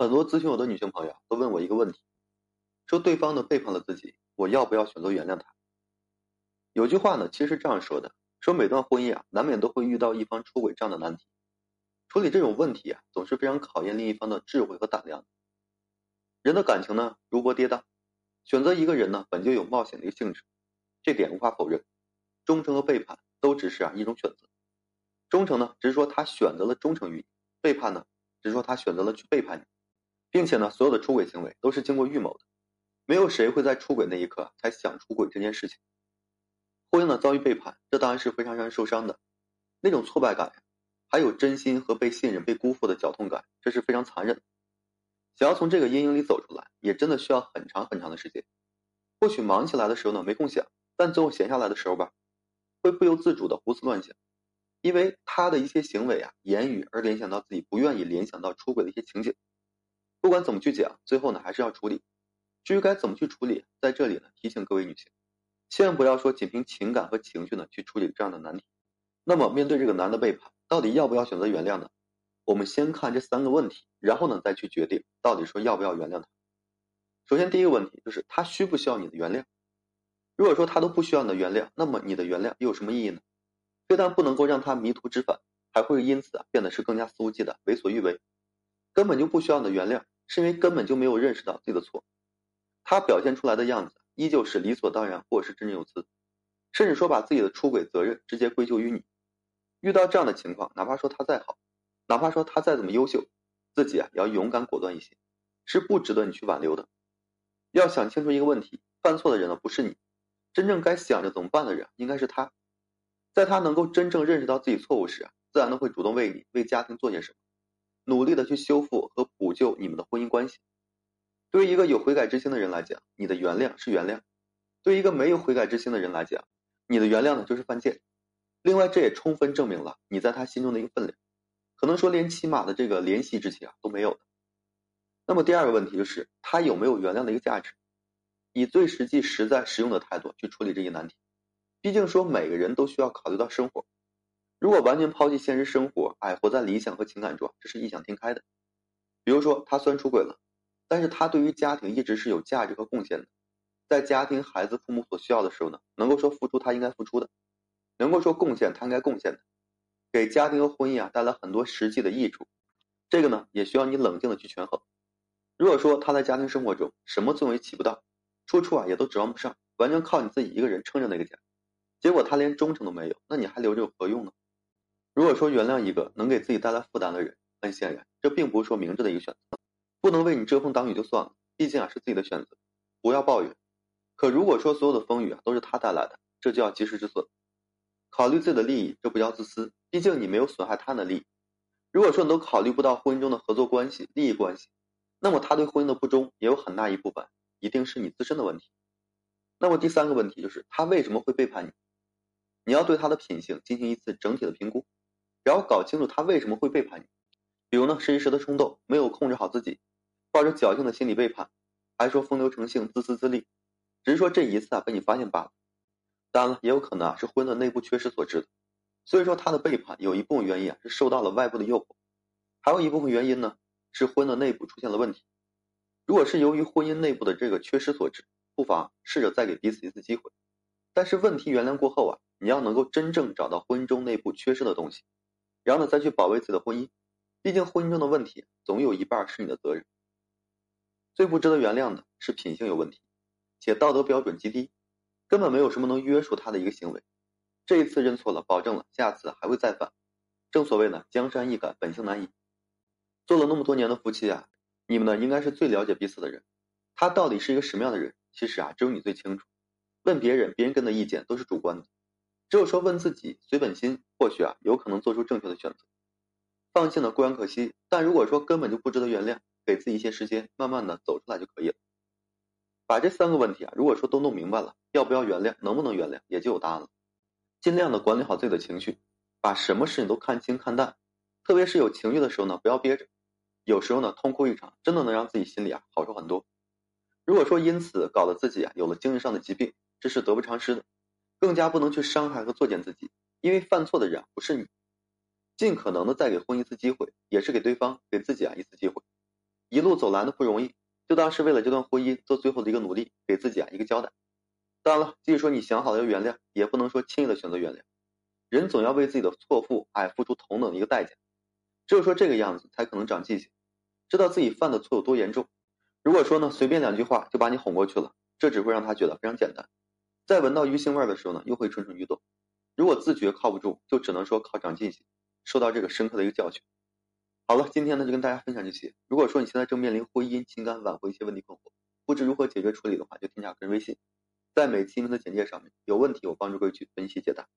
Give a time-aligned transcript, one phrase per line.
[0.00, 2.00] 很多咨询我的女性朋友都问我一个问题，
[2.86, 5.52] 说对方呢背叛了自己，我要不要选择原谅他？
[6.72, 11.26] 有句话呢，其实这样说的：说每段婚姻啊，难免都会遇到一方出轨这样的难题。
[12.08, 15.26] 处理这种问题啊，总是非常考验另一方的智慧和胆量。
[16.40, 17.82] 人的感情呢，如波跌宕，
[18.44, 20.42] 选择一个人呢，本就有冒险的一个性质，
[21.02, 21.84] 这点无法否认。
[22.46, 24.48] 忠诚和背叛都只是啊一种选择。
[25.28, 27.22] 忠诚呢，只是说他选择了忠诚于你；
[27.60, 28.06] 背叛呢，
[28.40, 29.64] 只是说他选择了去背叛你。
[30.30, 32.40] 并且呢，所有的出轨行为都是经过预谋的，
[33.04, 35.78] 没有谁会在出轨那一刻才想出轨这件事情。
[36.90, 39.18] 婚姻呢遭遇背叛，这当然是非常让人受伤的，
[39.80, 40.52] 那种挫败感，
[41.08, 44.40] 还有真心和被信任被辜负的绞痛感，这是非常残忍。
[45.36, 48.44] 想要从这个阴影里走出来，也真的需要很长很长的时间。
[49.20, 50.66] 或许忙起来的时候呢没空想，
[50.96, 52.12] 但最后闲下来的时候吧，
[52.82, 54.14] 会不由自主的胡思乱想，
[54.80, 59.34] 因为他的一些行为啊、言语而联想到自己不愿意联想到出轨的一些情景。
[60.20, 62.02] 不管怎么去讲，最后呢还是要处理。
[62.62, 65.10] 至于该怎么去处理，在这里呢提醒各位女性，
[65.68, 68.64] 千万不要说仅凭情感和情绪呢去处理这样的难题。
[69.24, 71.88] 那么面对这个男的背叛，到底要不要选择原谅呢？
[72.44, 76.28] 我们先看这三个问题，然后呢再去决定到底说要不要原谅他。
[77.26, 79.44] 首先第一个问题就是他需不需要你的原谅？
[80.36, 83.20] 如果说他都不需要你的原谅，那么你的原谅又有什么意义呢？
[83.88, 85.40] 非但不能够让他迷途知返，
[85.72, 88.20] 还会因此啊变得是更加肆无忌惮、为所欲为。
[88.92, 92.04] 根本就不需要你的原谅，是因为根本就没有认识到自己的错。
[92.84, 96.06] 他表现出来的样子依旧是理所当然，或是振振有词，
[96.70, 99.02] 甚至说把自己的出轨责任直接归咎于你。
[99.80, 101.58] 遇到这样的情况，哪怕说他再好，
[102.06, 103.26] 哪怕说他再怎么优秀，
[103.74, 105.16] 自己啊也要勇敢果断一些，
[105.64, 106.88] 是不值得你去挽留的。
[107.72, 109.96] 要想清楚一个问题：犯错的人呢不是你，
[110.52, 112.52] 真正该想着怎么办的人应该是他。
[113.34, 117.36] 在他能够真正认识到自己错误时，自然的会主动为你、为家庭做些什么。
[118.04, 120.58] 努力的去修复和补救你们的婚姻关系。
[121.50, 124.20] 对于一个有悔改之心的人来讲，你的原谅是原谅；
[124.82, 126.44] 对于一个没有悔改之心的人来讲，
[126.86, 128.00] 你的原谅呢就是犯贱。
[128.62, 131.16] 另外，这也充分证明了你在他心中的一个分量，
[131.76, 134.20] 可能说连起码的这个怜惜之情啊都没有的。
[135.26, 137.72] 那么第二个问题就是他有没有原谅的一个价值？
[138.52, 141.14] 以最实际、实在、实用的态度去处理这些难题。
[141.80, 143.86] 毕竟说每个人都需要考虑到生活。
[144.60, 148.42] 如果完全抛弃现实生活，哎，活在理想和情感中，这是异想天开的。
[149.24, 150.38] 比如说，他虽然出轨了，
[150.86, 153.26] 但是他对于家庭一直是有价值和贡献的，
[153.88, 157.30] 在家庭、孩子、父母所需要的时候呢，能够说付出他应该付出的，
[157.96, 159.40] 能够说贡献他应该贡献的，
[160.12, 162.46] 给家庭和婚姻啊带来很多实际的益处。
[163.08, 164.82] 这个呢，也需要你冷静的去权衡。
[165.56, 168.04] 如果说他在家庭生活中什么作用也起不到，
[168.44, 171.38] 处处啊也都指望不上，完全靠你自己一个人撑着那个家，
[171.98, 174.32] 结果他连忠诚都没有，那你还留着有何用呢？
[175.12, 179.58] 如果说原谅一个能给自己带来负担的人，很显然，这并不是说明智的一个选择。
[180.00, 182.56] 不能为你遮风挡雨就算了，毕竟啊是自己的选择，
[183.02, 183.54] 不要抱怨。
[184.16, 187.26] 可如果说所有的风雨啊都是他带来的，这就要及时止损，
[188.08, 191.26] 考虑自己的利益，这不叫自私，毕竟你没有损害他的利益。
[191.90, 194.68] 如果说你都考虑不到婚姻中的合作关系、利益关系，
[195.18, 197.26] 那么他对婚姻的不忠也有很大一部分
[197.58, 198.70] 一定是你自身的问题。
[199.58, 201.70] 那么第三个问题就是他为什么会背叛你？
[202.64, 204.86] 你要对他的品性进行一次整体的评估。
[205.42, 207.04] 然后搞清楚他为什么会背叛你，
[207.68, 209.80] 比如呢是一时的冲动，没有控制好自己，
[210.30, 211.50] 抱着侥幸的心理背叛，
[211.96, 213.46] 还说风流成性、自私自利，
[214.04, 215.52] 只是说这一次啊被你发现罢了。
[216.30, 218.46] 当然了，也有可能啊是婚的内部缺失所致的。
[219.04, 221.86] 所以说他的背叛有一部分原因啊是受到了外部的诱惑，
[222.60, 223.56] 还有一部分原因呢
[223.92, 225.24] 是婚的内部出现了问题。
[226.06, 228.24] 如果是由于婚姻内部的这个缺失所致，
[228.54, 230.30] 不妨试着再给彼此一次机会。
[230.92, 235.02] 但是问题原谅过后啊，你要能够真正找到婚姻中内部缺失的东西。
[235.62, 236.88] 然后呢，再去保卫自己的婚姻，
[237.42, 239.84] 毕竟婚姻中的问题总有一半是你的责任。
[241.14, 243.00] 最不值得原谅的是品性有问题，
[243.58, 244.70] 且道德标准极低，
[245.28, 247.02] 根本没有什么能约束他的一个行为。
[247.66, 249.92] 这一次认错了，保证了下次还会再犯。
[250.50, 252.30] 正所谓呢，江山易改，本性难移。
[253.26, 254.48] 做了那么多年的夫妻啊，
[254.86, 256.42] 你们呢应该是最了解彼此的人。
[256.96, 259.46] 他到底是一个什么样的人，其实啊只有你最清楚。
[260.02, 261.86] 问别人，别人跟的意见都是主观的。
[262.48, 265.78] 只有说问自己，随本心，或许啊，有可能做出正确的选择。
[266.74, 271.74] 放弃呢固然可惜，但如果说根本就不值得原谅，给自己一些时间，慢慢的走出来就可以了。
[272.86, 276.90] 把这三个问题啊，如果说都弄明白了，要不要原谅，能不能原谅，也就有答案了。
[277.62, 278.98] 尽量的管理好自己的情绪，
[279.40, 280.98] 把什么事情都看清看淡，
[281.42, 283.06] 特别是有情绪的时候呢，不要憋着。
[283.64, 286.44] 有时候呢，痛哭一场，真的能让自己心里啊好受很多。
[287.24, 290.84] 如果说因此搞得自己啊有了精神上的疾病，这是得不偿失的。
[291.38, 294.66] 更加不能去伤害和作践自己，因为犯错的人不是你。
[295.56, 299.02] 尽可能的再给婚姻一次机会，也是给对方、给自己啊一次机会。
[299.68, 300.74] 一路走来的不容易，
[301.06, 304.10] 就当是为了这段婚姻做最后的一个努力，给自己啊一个交代。
[304.82, 307.82] 当然了，即使说你想好了要原谅，也不能说轻易的选择原谅。
[308.48, 311.14] 人总要为自己的错付，哎，付出同等的一个代价。
[311.86, 313.50] 只有说这个样子，才可能长记性，
[314.08, 315.46] 知道自己犯的错有多严重。
[316.02, 319.68] 如果说呢，随便两句话就把你哄过去了，这只会让他觉得非常简单。
[320.26, 322.18] 在闻到鱼腥味的时候呢，又会蠢蠢欲动。
[322.80, 325.04] 如果自觉靠不住，就只能说靠长记性，
[325.44, 326.62] 受到这个深刻的一个教训。
[327.46, 328.94] 好了，今天呢就跟大家分享这些。
[329.06, 331.72] 如果说你现在正面临婚姻、情感挽回一些问题困惑，
[332.06, 333.98] 不知如何解决处理的话，就添加个人微信。
[334.54, 337.50] 在每期音频的简介上面，有问题我帮助各位去分析解答。